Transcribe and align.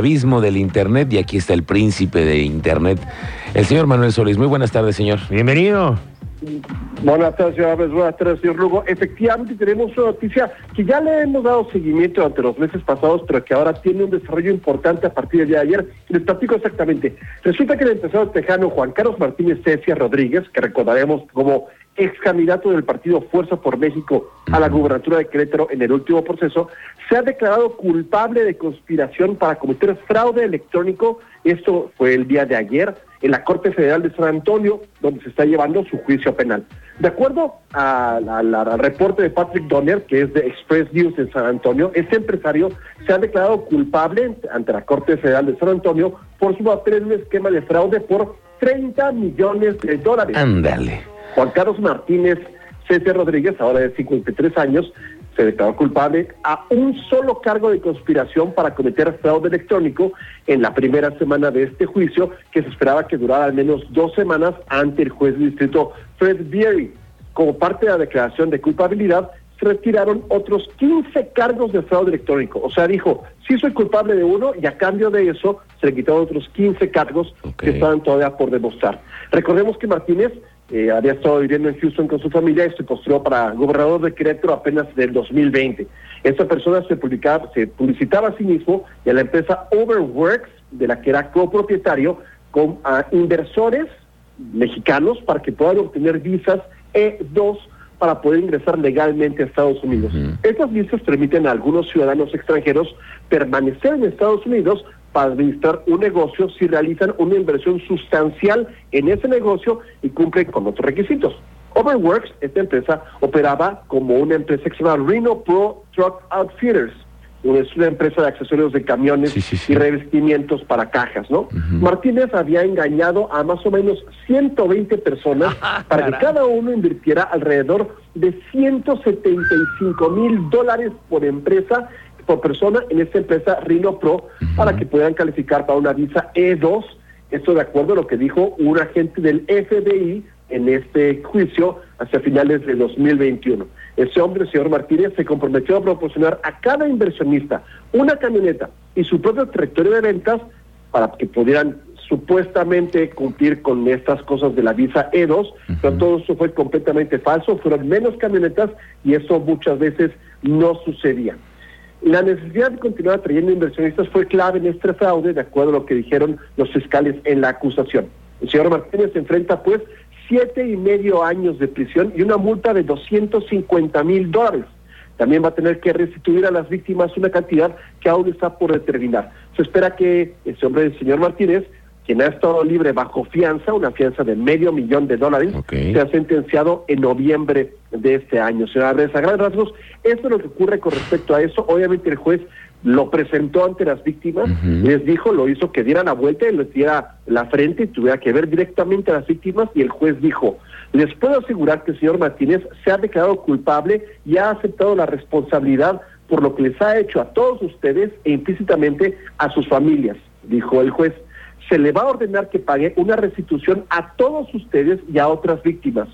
abismo 0.00 0.40
del 0.40 0.56
Internet 0.56 1.12
y 1.12 1.18
aquí 1.18 1.36
está 1.36 1.52
el 1.54 1.62
príncipe 1.62 2.24
de 2.24 2.38
Internet, 2.38 2.98
el 3.54 3.64
señor 3.66 3.86
Manuel 3.86 4.12
Solís. 4.12 4.38
Muy 4.38 4.46
buenas 4.46 4.72
tardes, 4.72 4.96
señor. 4.96 5.18
Bienvenido. 5.30 5.98
Buenas 7.02 7.36
tardes, 7.36 7.56
señor 7.56 7.76
Buenas 7.90 8.16
tardes, 8.16 8.40
señor 8.40 8.56
Lugo. 8.56 8.82
Efectivamente, 8.86 9.54
tenemos 9.56 9.94
una 9.98 10.06
noticia 10.06 10.50
que 10.74 10.86
ya 10.86 11.00
le 11.02 11.20
hemos 11.20 11.44
dado 11.44 11.70
seguimiento 11.70 12.22
durante 12.22 12.40
los 12.40 12.58
meses 12.58 12.82
pasados, 12.82 13.22
pero 13.26 13.44
que 13.44 13.52
ahora 13.52 13.74
tiene 13.74 14.04
un 14.04 14.10
desarrollo 14.10 14.50
importante 14.50 15.06
a 15.06 15.12
partir 15.12 15.40
del 15.40 15.48
día 15.48 15.58
de 15.58 15.68
ayer. 15.68 15.90
Les 16.08 16.22
platico 16.22 16.54
exactamente. 16.54 17.14
Resulta 17.44 17.76
que 17.76 17.84
el 17.84 17.90
empresario 17.90 18.28
tejano 18.30 18.70
Juan 18.70 18.92
Carlos 18.92 19.18
Martínez 19.18 19.58
Cecia 19.62 19.94
Rodríguez, 19.94 20.48
que 20.54 20.62
recordaremos 20.62 21.24
como 21.34 21.66
ex 22.00 22.18
candidato 22.20 22.70
del 22.70 22.84
partido 22.84 23.20
Fuerza 23.30 23.56
por 23.56 23.76
México 23.76 24.30
a 24.50 24.58
la 24.58 24.68
gubernatura 24.68 25.18
de 25.18 25.28
Querétaro 25.28 25.68
en 25.70 25.82
el 25.82 25.92
último 25.92 26.24
proceso, 26.24 26.68
se 27.08 27.16
ha 27.16 27.22
declarado 27.22 27.76
culpable 27.76 28.44
de 28.44 28.56
conspiración 28.56 29.36
para 29.36 29.56
cometer 29.56 29.96
fraude 30.08 30.44
electrónico. 30.44 31.20
Esto 31.44 31.90
fue 31.96 32.14
el 32.14 32.26
día 32.26 32.46
de 32.46 32.56
ayer 32.56 32.94
en 33.22 33.30
la 33.32 33.44
Corte 33.44 33.72
Federal 33.72 34.02
de 34.02 34.14
San 34.14 34.26
Antonio, 34.26 34.80
donde 35.00 35.22
se 35.22 35.28
está 35.28 35.44
llevando 35.44 35.84
su 35.84 35.98
juicio 35.98 36.34
penal. 36.34 36.64
De 36.98 37.08
acuerdo 37.08 37.54
al 37.72 38.78
reporte 38.78 39.22
de 39.22 39.30
Patrick 39.30 39.64
Donner, 39.68 40.04
que 40.04 40.22
es 40.22 40.32
de 40.32 40.46
Express 40.46 40.92
News 40.92 41.18
en 41.18 41.30
San 41.32 41.46
Antonio, 41.46 41.90
este 41.94 42.16
empresario 42.16 42.70
se 43.06 43.12
ha 43.12 43.18
declarado 43.18 43.64
culpable 43.64 44.36
ante 44.52 44.72
la 44.72 44.84
Corte 44.84 45.16
Federal 45.16 45.46
de 45.46 45.58
San 45.58 45.68
Antonio 45.68 46.14
por 46.38 46.56
su 46.56 46.64
papel 46.64 47.04
un 47.04 47.12
esquema 47.12 47.50
de 47.50 47.62
fraude 47.62 48.00
por 48.00 48.36
30 48.60 49.12
millones 49.12 49.78
de 49.80 49.96
dólares. 49.96 50.36
Ándale. 50.36 51.02
Juan 51.34 51.50
Carlos 51.50 51.78
Martínez 51.78 52.38
César 52.88 53.16
Rodríguez, 53.16 53.54
ahora 53.60 53.80
de 53.80 53.94
53 53.94 54.58
años, 54.58 54.92
se 55.36 55.44
declaró 55.44 55.76
culpable 55.76 56.28
a 56.42 56.66
un 56.70 56.96
solo 57.08 57.40
cargo 57.40 57.70
de 57.70 57.80
conspiración 57.80 58.52
para 58.52 58.74
cometer 58.74 59.18
fraude 59.22 59.48
electrónico 59.48 60.12
en 60.46 60.60
la 60.60 60.74
primera 60.74 61.16
semana 61.18 61.50
de 61.50 61.64
este 61.64 61.86
juicio, 61.86 62.30
que 62.52 62.62
se 62.62 62.68
esperaba 62.68 63.06
que 63.06 63.16
durara 63.16 63.44
al 63.44 63.54
menos 63.54 63.82
dos 63.90 64.12
semanas 64.14 64.54
ante 64.68 65.02
el 65.02 65.10
juez 65.10 65.38
de 65.38 65.46
distrito 65.46 65.92
Fred 66.18 66.50
Beery. 66.50 66.92
Como 67.32 67.56
parte 67.56 67.86
de 67.86 67.92
la 67.92 67.98
declaración 67.98 68.50
de 68.50 68.60
culpabilidad, 68.60 69.30
se 69.60 69.66
retiraron 69.66 70.24
otros 70.28 70.68
15 70.78 71.28
cargos 71.34 71.72
de 71.72 71.82
fraude 71.82 72.08
electrónico. 72.08 72.60
O 72.62 72.70
sea, 72.70 72.88
dijo, 72.88 73.22
sí 73.46 73.58
soy 73.58 73.72
culpable 73.72 74.16
de 74.16 74.24
uno 74.24 74.52
y 74.60 74.66
a 74.66 74.76
cambio 74.76 75.10
de 75.10 75.28
eso 75.28 75.60
se 75.80 75.86
le 75.86 75.94
quitaron 75.94 76.22
otros 76.22 76.48
15 76.54 76.90
cargos 76.90 77.34
que 77.58 77.70
estaban 77.70 78.02
todavía 78.02 78.36
por 78.36 78.50
demostrar. 78.50 79.00
Recordemos 79.30 79.78
que 79.78 79.86
Martínez 79.86 80.32
eh, 80.70 80.90
había 80.90 81.12
estado 81.12 81.40
viviendo 81.40 81.68
en 81.68 81.78
Houston 81.80 82.06
con 82.06 82.20
su 82.20 82.30
familia 82.30 82.66
y 82.66 82.70
se 82.76 82.84
postuló 82.84 83.22
para 83.22 83.50
gobernador 83.52 84.02
de 84.02 84.14
Querétaro 84.14 84.54
apenas 84.54 84.94
del 84.94 85.12
2020. 85.12 85.86
Esta 86.22 86.46
persona 86.46 86.82
se, 86.86 86.96
publicaba, 86.96 87.50
se 87.54 87.66
publicitaba 87.66 88.28
a 88.28 88.36
sí 88.36 88.44
mismo 88.44 88.84
y 89.04 89.10
a 89.10 89.14
la 89.14 89.22
empresa 89.22 89.68
Overworks, 89.72 90.50
de 90.70 90.86
la 90.86 91.00
que 91.00 91.10
era 91.10 91.32
copropietario, 91.32 92.18
con 92.50 92.78
inversores 93.10 93.86
mexicanos 94.52 95.18
para 95.22 95.40
que 95.40 95.52
puedan 95.52 95.78
obtener 95.78 96.18
visas 96.18 96.60
E2 96.94 97.58
para 97.98 98.20
poder 98.20 98.40
ingresar 98.40 98.78
legalmente 98.78 99.42
a 99.42 99.46
Estados 99.46 99.82
Unidos. 99.84 100.12
Estas 100.42 100.72
visas 100.72 101.00
permiten 101.02 101.46
a 101.46 101.50
algunos 101.50 101.90
ciudadanos 101.90 102.34
extranjeros 102.34 102.94
permanecer 103.28 103.94
en 103.94 104.04
Estados 104.04 104.44
Unidos 104.46 104.84
para 105.12 105.32
administrar 105.32 105.82
un 105.86 106.00
negocio 106.00 106.48
si 106.50 106.66
realizan 106.66 107.14
una 107.18 107.36
inversión 107.36 107.80
sustancial 107.80 108.68
en 108.92 109.08
ese 109.08 109.28
negocio 109.28 109.80
y 110.02 110.10
cumplen 110.10 110.50
con 110.50 110.66
otros 110.66 110.86
requisitos. 110.86 111.34
Overworks, 111.74 112.32
esta 112.40 112.60
empresa, 112.60 113.04
operaba 113.20 113.82
como 113.86 114.16
una 114.16 114.34
empresa 114.34 114.64
que 114.64 114.76
se 114.76 114.84
llama 114.84 115.04
Reno 115.08 115.40
Pro 115.40 115.84
Truck 115.94 116.22
Outfitters. 116.30 116.92
Es 117.42 117.74
una 117.74 117.86
empresa 117.86 118.20
de 118.20 118.28
accesorios 118.28 118.70
de 118.74 118.84
camiones 118.84 119.34
y 119.66 119.74
revestimientos 119.74 120.62
para 120.64 120.90
cajas, 120.90 121.30
¿no? 121.30 121.48
Martínez 121.70 122.34
había 122.34 122.62
engañado 122.62 123.32
a 123.32 123.42
más 123.42 123.64
o 123.64 123.70
menos 123.70 124.04
120 124.26 124.98
personas 124.98 125.54
para 125.88 126.06
que 126.06 126.12
cada 126.18 126.44
uno 126.44 126.70
invirtiera 126.70 127.22
alrededor 127.22 127.96
de 128.14 128.38
175 128.52 130.10
mil 130.10 130.50
dólares 130.50 130.92
por 131.08 131.24
empresa 131.24 131.88
por 132.30 132.40
persona 132.40 132.84
en 132.90 133.00
esta 133.00 133.18
empresa 133.18 133.58
Rino 133.64 133.98
Pro 133.98 134.28
para 134.54 134.76
que 134.76 134.86
puedan 134.86 135.14
calificar 135.14 135.66
para 135.66 135.80
una 135.80 135.92
visa 135.92 136.30
E2. 136.36 136.84
Esto 137.32 137.54
de 137.54 137.62
acuerdo 137.62 137.94
a 137.94 137.96
lo 137.96 138.06
que 138.06 138.16
dijo 138.16 138.54
un 138.56 138.78
agente 138.78 139.20
del 139.20 139.40
FBI 139.48 140.24
en 140.50 140.68
este 140.68 141.24
juicio 141.24 141.80
hacia 141.98 142.20
finales 142.20 142.64
de 142.64 142.76
2021. 142.76 143.66
Ese 143.96 144.20
hombre, 144.20 144.44
el 144.44 144.50
señor 144.52 144.70
Martínez, 144.70 145.12
se 145.16 145.24
comprometió 145.24 145.78
a 145.78 145.82
proporcionar 145.82 146.40
a 146.44 146.60
cada 146.60 146.88
inversionista 146.88 147.64
una 147.92 148.14
camioneta 148.14 148.70
y 148.94 149.02
su 149.02 149.20
propio 149.20 149.48
trayectoria 149.48 149.96
de 149.96 150.00
ventas 150.00 150.40
para 150.92 151.10
que 151.18 151.26
pudieran 151.26 151.78
supuestamente 152.08 153.10
cumplir 153.10 153.60
con 153.60 153.88
estas 153.88 154.22
cosas 154.22 154.54
de 154.54 154.62
la 154.62 154.72
visa 154.72 155.10
E2, 155.10 155.52
pero 155.82 155.96
todo 155.96 156.18
eso 156.18 156.36
fue 156.36 156.54
completamente 156.54 157.18
falso, 157.18 157.58
fueron 157.58 157.88
menos 157.88 158.14
camionetas 158.18 158.70
y 159.02 159.14
eso 159.14 159.40
muchas 159.40 159.80
veces 159.80 160.12
no 160.42 160.76
sucedía. 160.84 161.36
La 162.02 162.22
necesidad 162.22 162.70
de 162.70 162.78
continuar 162.78 163.18
atrayendo 163.18 163.52
inversionistas 163.52 164.08
fue 164.08 164.26
clave 164.26 164.58
en 164.58 164.66
este 164.66 164.94
fraude, 164.94 165.34
de 165.34 165.40
acuerdo 165.40 165.70
a 165.70 165.74
lo 165.80 165.86
que 165.86 165.94
dijeron 165.94 166.38
los 166.56 166.70
fiscales 166.72 167.16
en 167.24 167.42
la 167.42 167.50
acusación. 167.50 168.06
El 168.40 168.48
señor 168.48 168.70
Martínez 168.70 169.12
se 169.12 169.18
enfrenta, 169.18 169.62
pues, 169.62 169.82
siete 170.26 170.66
y 170.66 170.76
medio 170.76 171.22
años 171.22 171.58
de 171.58 171.68
prisión 171.68 172.12
y 172.16 172.22
una 172.22 172.38
multa 172.38 172.72
de 172.72 172.84
250 172.84 174.02
mil 174.04 174.30
dólares. 174.30 174.64
También 175.18 175.44
va 175.44 175.48
a 175.48 175.54
tener 175.54 175.80
que 175.80 175.92
restituir 175.92 176.46
a 176.46 176.50
las 176.50 176.68
víctimas 176.70 177.14
una 177.18 177.28
cantidad 177.28 177.76
que 178.00 178.08
aún 178.08 178.28
está 178.28 178.56
por 178.56 178.72
determinar. 178.72 179.32
Se 179.54 179.62
espera 179.62 179.94
que 179.94 180.32
ese 180.46 180.64
hombre, 180.64 180.84
el 180.84 180.98
señor 180.98 181.18
Martínez, 181.18 181.64
quien 182.10 182.22
ha 182.22 182.26
estado 182.26 182.64
libre 182.64 182.90
bajo 182.90 183.22
fianza, 183.22 183.72
una 183.72 183.92
fianza 183.92 184.24
de 184.24 184.34
medio 184.34 184.72
millón 184.72 185.06
de 185.06 185.16
dólares, 185.16 185.54
se 185.68 186.00
ha 186.00 186.10
sentenciado 186.10 186.84
en 186.88 187.02
noviembre 187.02 187.74
de 187.92 188.16
este 188.16 188.40
año. 188.40 188.66
Señora 188.66 188.94
Reyes, 188.94 189.14
a 189.14 189.20
grandes 189.20 189.46
rasgos, 189.46 189.72
esto 190.02 190.26
es 190.26 190.30
lo 190.32 190.38
que 190.40 190.48
ocurre 190.48 190.80
con 190.80 190.90
respecto 190.90 191.36
a 191.36 191.40
eso. 191.40 191.64
Obviamente 191.68 192.10
el 192.10 192.16
juez 192.16 192.40
lo 192.82 193.10
presentó 193.10 193.64
ante 193.64 193.84
las 193.84 194.02
víctimas, 194.02 194.50
les 194.64 195.04
dijo, 195.04 195.32
lo 195.32 195.48
hizo 195.48 195.70
que 195.70 195.84
dieran 195.84 196.06
la 196.06 196.14
vuelta 196.14 196.48
y 196.48 196.56
les 196.56 196.72
diera 196.72 197.14
la 197.26 197.44
frente 197.44 197.84
y 197.84 197.86
tuviera 197.86 198.18
que 198.18 198.32
ver 198.32 198.48
directamente 198.48 199.12
a 199.12 199.20
las 199.20 199.28
víctimas 199.28 199.68
y 199.76 199.82
el 199.82 199.90
juez 199.90 200.20
dijo, 200.20 200.58
les 200.92 201.14
puedo 201.14 201.38
asegurar 201.38 201.84
que 201.84 201.92
el 201.92 202.00
señor 202.00 202.18
Martínez 202.18 202.66
se 202.82 202.90
ha 202.90 202.96
declarado 202.96 203.36
culpable 203.36 204.04
y 204.26 204.36
ha 204.36 204.50
aceptado 204.50 204.96
la 204.96 205.06
responsabilidad 205.06 206.00
por 206.28 206.42
lo 206.42 206.56
que 206.56 206.62
les 206.64 206.82
ha 206.82 206.98
hecho 206.98 207.20
a 207.20 207.26
todos 207.26 207.62
ustedes 207.62 208.10
e 208.24 208.32
implícitamente 208.32 209.16
a 209.38 209.48
sus 209.50 209.68
familias, 209.68 210.16
dijo 210.42 210.80
el 210.80 210.90
juez 210.90 211.12
se 211.70 211.78
le 211.78 211.92
va 211.92 212.02
a 212.02 212.08
ordenar 212.08 212.50
que 212.50 212.58
pague 212.58 212.92
una 212.96 213.16
restitución 213.16 213.84
a 213.88 214.14
todos 214.16 214.52
ustedes 214.52 214.98
y 215.10 215.18
a 215.18 215.28
otras 215.28 215.62
víctimas. 215.62 216.08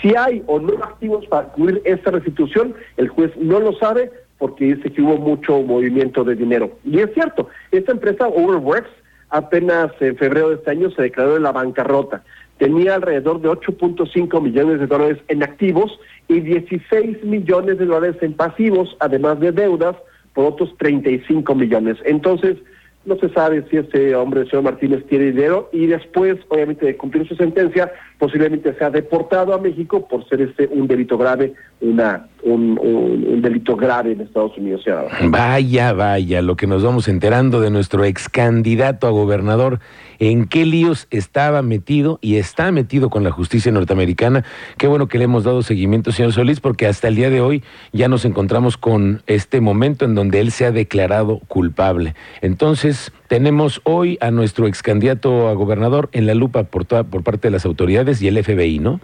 Si 0.00 0.16
hay 0.16 0.42
o 0.46 0.58
no 0.58 0.72
activos 0.82 1.26
para 1.26 1.48
cubrir 1.48 1.82
esta 1.84 2.10
restitución, 2.10 2.74
el 2.96 3.08
juez 3.08 3.30
no 3.36 3.60
lo 3.60 3.74
sabe 3.74 4.10
porque 4.38 4.74
dice 4.74 4.90
que 4.90 5.02
hubo 5.02 5.18
mucho 5.18 5.60
movimiento 5.60 6.24
de 6.24 6.34
dinero. 6.34 6.72
Y 6.84 6.98
es 6.98 7.12
cierto, 7.12 7.48
esta 7.70 7.92
empresa 7.92 8.26
Overworks 8.26 8.90
apenas 9.28 9.92
en 10.00 10.16
febrero 10.16 10.48
de 10.48 10.56
este 10.56 10.70
año 10.70 10.90
se 10.90 11.02
declaró 11.02 11.36
en 11.36 11.42
la 11.42 11.52
bancarrota. 11.52 12.24
Tenía 12.58 12.94
alrededor 12.94 13.40
de 13.40 13.50
8.5 13.50 14.40
millones 14.40 14.80
de 14.80 14.86
dólares 14.86 15.18
en 15.28 15.42
activos 15.42 15.98
y 16.28 16.40
16 16.40 17.22
millones 17.24 17.78
de 17.78 17.86
dólares 17.86 18.16
en 18.22 18.32
pasivos, 18.32 18.96
además 19.00 19.40
de 19.40 19.52
deudas 19.52 19.96
por 20.32 20.46
otros 20.46 20.74
35 20.78 21.54
millones. 21.54 21.98
Entonces, 22.04 22.56
no 23.04 23.16
se 23.16 23.28
sabe 23.30 23.64
si 23.70 23.78
ese 23.78 24.14
hombre, 24.14 24.42
el 24.42 24.50
señor 24.50 24.64
Martínez, 24.64 25.04
tiene 25.06 25.26
dinero 25.26 25.68
y 25.72 25.86
después, 25.86 26.38
obviamente, 26.48 26.86
de 26.86 26.96
cumplir 26.96 27.26
su 27.26 27.34
sentencia, 27.34 27.92
posiblemente 28.18 28.74
sea 28.74 28.90
deportado 28.90 29.54
a 29.54 29.58
México 29.58 30.06
por 30.06 30.28
ser 30.28 30.42
este 30.42 30.68
un 30.68 30.86
delito 30.86 31.18
grave, 31.18 31.54
una 31.80 32.28
un, 32.42 33.40
delito 33.42 33.76
grave 33.76 34.12
en 34.12 34.20
Estados 34.20 34.56
Unidos. 34.56 34.84
Vaya, 35.24 35.92
vaya, 35.92 36.42
lo 36.42 36.56
que 36.56 36.66
nos 36.66 36.82
vamos 36.82 37.08
enterando 37.08 37.60
de 37.60 37.70
nuestro 37.70 38.04
ex 38.04 38.28
candidato 38.28 39.06
a 39.06 39.10
gobernador, 39.10 39.80
en 40.18 40.46
qué 40.46 40.64
líos 40.64 41.08
estaba 41.10 41.62
metido 41.62 42.18
y 42.20 42.36
está 42.36 42.70
metido 42.70 43.10
con 43.10 43.24
la 43.24 43.30
justicia 43.30 43.72
norteamericana. 43.72 44.44
Qué 44.78 44.86
bueno 44.86 45.08
que 45.08 45.18
le 45.18 45.24
hemos 45.24 45.44
dado 45.44 45.62
seguimiento, 45.62 46.12
señor 46.12 46.32
Solís, 46.32 46.60
porque 46.60 46.86
hasta 46.86 47.08
el 47.08 47.16
día 47.16 47.30
de 47.30 47.40
hoy 47.40 47.62
ya 47.92 48.08
nos 48.08 48.24
encontramos 48.24 48.76
con 48.76 49.22
este 49.26 49.60
momento 49.60 50.04
en 50.04 50.14
donde 50.14 50.40
él 50.40 50.52
se 50.52 50.66
ha 50.66 50.72
declarado 50.72 51.40
culpable. 51.48 52.14
Entonces, 52.40 53.12
tenemos 53.28 53.80
hoy 53.84 54.18
a 54.20 54.30
nuestro 54.30 54.66
ex 54.66 54.82
candidato 54.82 55.48
a 55.48 55.54
gobernador 55.54 56.08
en 56.12 56.26
la 56.26 56.34
lupa 56.34 56.64
por, 56.64 56.84
toda, 56.84 57.04
por 57.04 57.22
parte 57.22 57.48
de 57.48 57.52
las 57.52 57.64
autoridades 57.64 58.22
y 58.22 58.28
el 58.28 58.42
FBI, 58.42 58.78
¿no? 58.78 59.00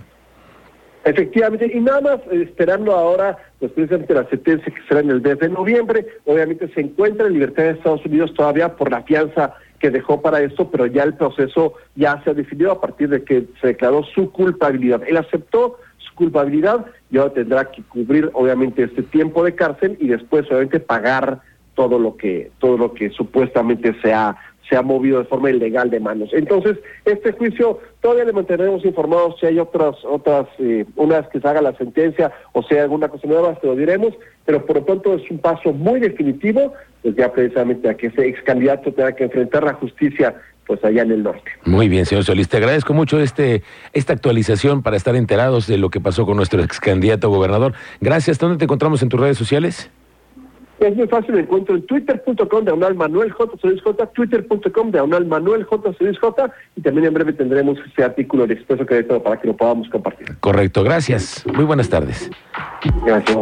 Efectivamente, 1.04 1.70
y 1.72 1.80
nada 1.80 2.00
más 2.00 2.20
eh, 2.30 2.42
esperando 2.42 2.92
ahora, 2.92 3.38
pues 3.58 3.72
precisamente 3.72 4.14
la 4.14 4.28
sentencia 4.28 4.72
que 4.72 4.82
será 4.88 5.00
en 5.00 5.10
el 5.10 5.20
mes 5.20 5.38
de 5.38 5.48
noviembre, 5.48 6.06
obviamente 6.24 6.68
se 6.74 6.80
encuentra 6.80 7.26
en 7.26 7.34
libertad 7.34 7.64
de 7.64 7.70
Estados 7.70 8.04
Unidos 8.04 8.34
todavía 8.34 8.76
por 8.76 8.90
la 8.90 9.02
fianza 9.02 9.54
que 9.78 9.90
dejó 9.90 10.20
para 10.20 10.40
esto, 10.40 10.70
pero 10.70 10.86
ya 10.86 11.04
el 11.04 11.14
proceso 11.14 11.74
ya 11.94 12.20
se 12.22 12.30
ha 12.30 12.34
definido 12.34 12.72
a 12.72 12.80
partir 12.80 13.08
de 13.08 13.22
que 13.22 13.46
se 13.60 13.68
declaró 13.68 14.02
su 14.02 14.32
culpabilidad. 14.32 15.02
Él 15.06 15.16
aceptó 15.16 15.78
su 15.98 16.14
culpabilidad 16.14 16.86
y 17.10 17.18
ahora 17.18 17.32
tendrá 17.32 17.70
que 17.70 17.82
cubrir 17.82 18.30
obviamente 18.34 18.82
este 18.82 19.02
tiempo 19.02 19.44
de 19.44 19.54
cárcel 19.54 19.96
y 20.00 20.08
después 20.08 20.46
obviamente 20.46 20.80
pagar 20.80 21.40
todo 21.74 21.98
lo 21.98 22.16
que 22.16 22.50
todo 22.58 22.76
lo 22.76 22.92
que 22.92 23.10
supuestamente 23.10 23.94
se 24.02 24.12
ha 24.12 24.36
se 24.68 24.76
ha 24.76 24.82
movido 24.82 25.18
de 25.18 25.24
forma 25.24 25.50
ilegal 25.50 25.90
de 25.90 26.00
manos. 26.00 26.30
Entonces, 26.32 26.76
este 27.04 27.32
juicio 27.32 27.80
todavía 28.00 28.24
le 28.24 28.32
mantendremos 28.32 28.84
informados 28.84 29.36
si 29.40 29.46
hay 29.46 29.58
otras, 29.58 29.96
otras, 30.04 30.46
eh, 30.58 30.84
una 30.96 31.20
vez 31.20 31.28
que 31.28 31.40
se 31.40 31.48
haga 31.48 31.62
la 31.62 31.74
sentencia 31.76 32.32
o 32.52 32.62
sea 32.62 32.82
alguna 32.82 33.08
cosa 33.08 33.26
nueva, 33.26 33.54
te 33.54 33.66
lo 33.66 33.76
diremos, 33.76 34.14
pero 34.44 34.64
por 34.64 34.76
lo 34.76 34.84
pronto 34.84 35.14
es 35.14 35.30
un 35.30 35.38
paso 35.38 35.72
muy 35.72 36.00
definitivo, 36.00 36.72
pues 37.02 37.16
ya 37.16 37.32
precisamente 37.32 37.88
a 37.88 37.94
que 37.94 38.08
ese 38.08 38.26
ex 38.26 38.42
candidato 38.42 38.92
tenga 38.92 39.12
que 39.12 39.24
enfrentar 39.24 39.64
la 39.64 39.74
justicia 39.74 40.34
pues 40.66 40.84
allá 40.84 41.02
en 41.02 41.12
el 41.12 41.22
norte. 41.22 41.50
Muy 41.64 41.88
bien, 41.88 42.04
señor 42.04 42.24
Solís, 42.24 42.48
te 42.48 42.58
agradezco 42.58 42.92
mucho 42.92 43.18
este, 43.20 43.62
esta 43.94 44.12
actualización 44.12 44.82
para 44.82 44.98
estar 44.98 45.16
enterados 45.16 45.66
de 45.66 45.78
lo 45.78 45.88
que 45.88 45.98
pasó 45.98 46.26
con 46.26 46.36
nuestro 46.36 46.62
ex 46.62 46.78
candidato 46.78 47.30
gobernador. 47.30 47.72
Gracias. 48.02 48.38
¿Dónde 48.38 48.58
te 48.58 48.64
encontramos 48.64 49.02
en 49.02 49.08
tus 49.08 49.18
redes 49.18 49.38
sociales? 49.38 49.90
Es 50.80 50.94
muy 50.96 51.08
fácil, 51.08 51.34
me 51.34 51.40
encuentro 51.40 51.74
en 51.74 51.82
twitter.com 51.86 52.64
de 52.64 52.70
Aunal 52.70 52.94
Manuel 52.94 53.32
J. 53.32 53.52
J, 53.82 54.06
twitter.com 54.06 54.90
de 54.90 54.98
Aunal 54.98 55.26
Manuel 55.26 55.64
J. 55.64 55.92
J. 56.20 56.52
Y 56.76 56.82
también 56.82 57.06
en 57.06 57.14
breve 57.14 57.32
tendremos 57.32 57.78
ese 57.90 58.04
artículo 58.04 58.46
de 58.46 58.54
Expreso 58.54 58.84
todo 58.86 59.22
para 59.22 59.40
que 59.40 59.48
lo 59.48 59.56
podamos 59.56 59.88
compartir. 59.88 60.36
Correcto, 60.38 60.84
gracias. 60.84 61.44
Muy 61.52 61.64
buenas 61.64 61.88
tardes. 61.88 62.30
Gracias. 63.04 63.38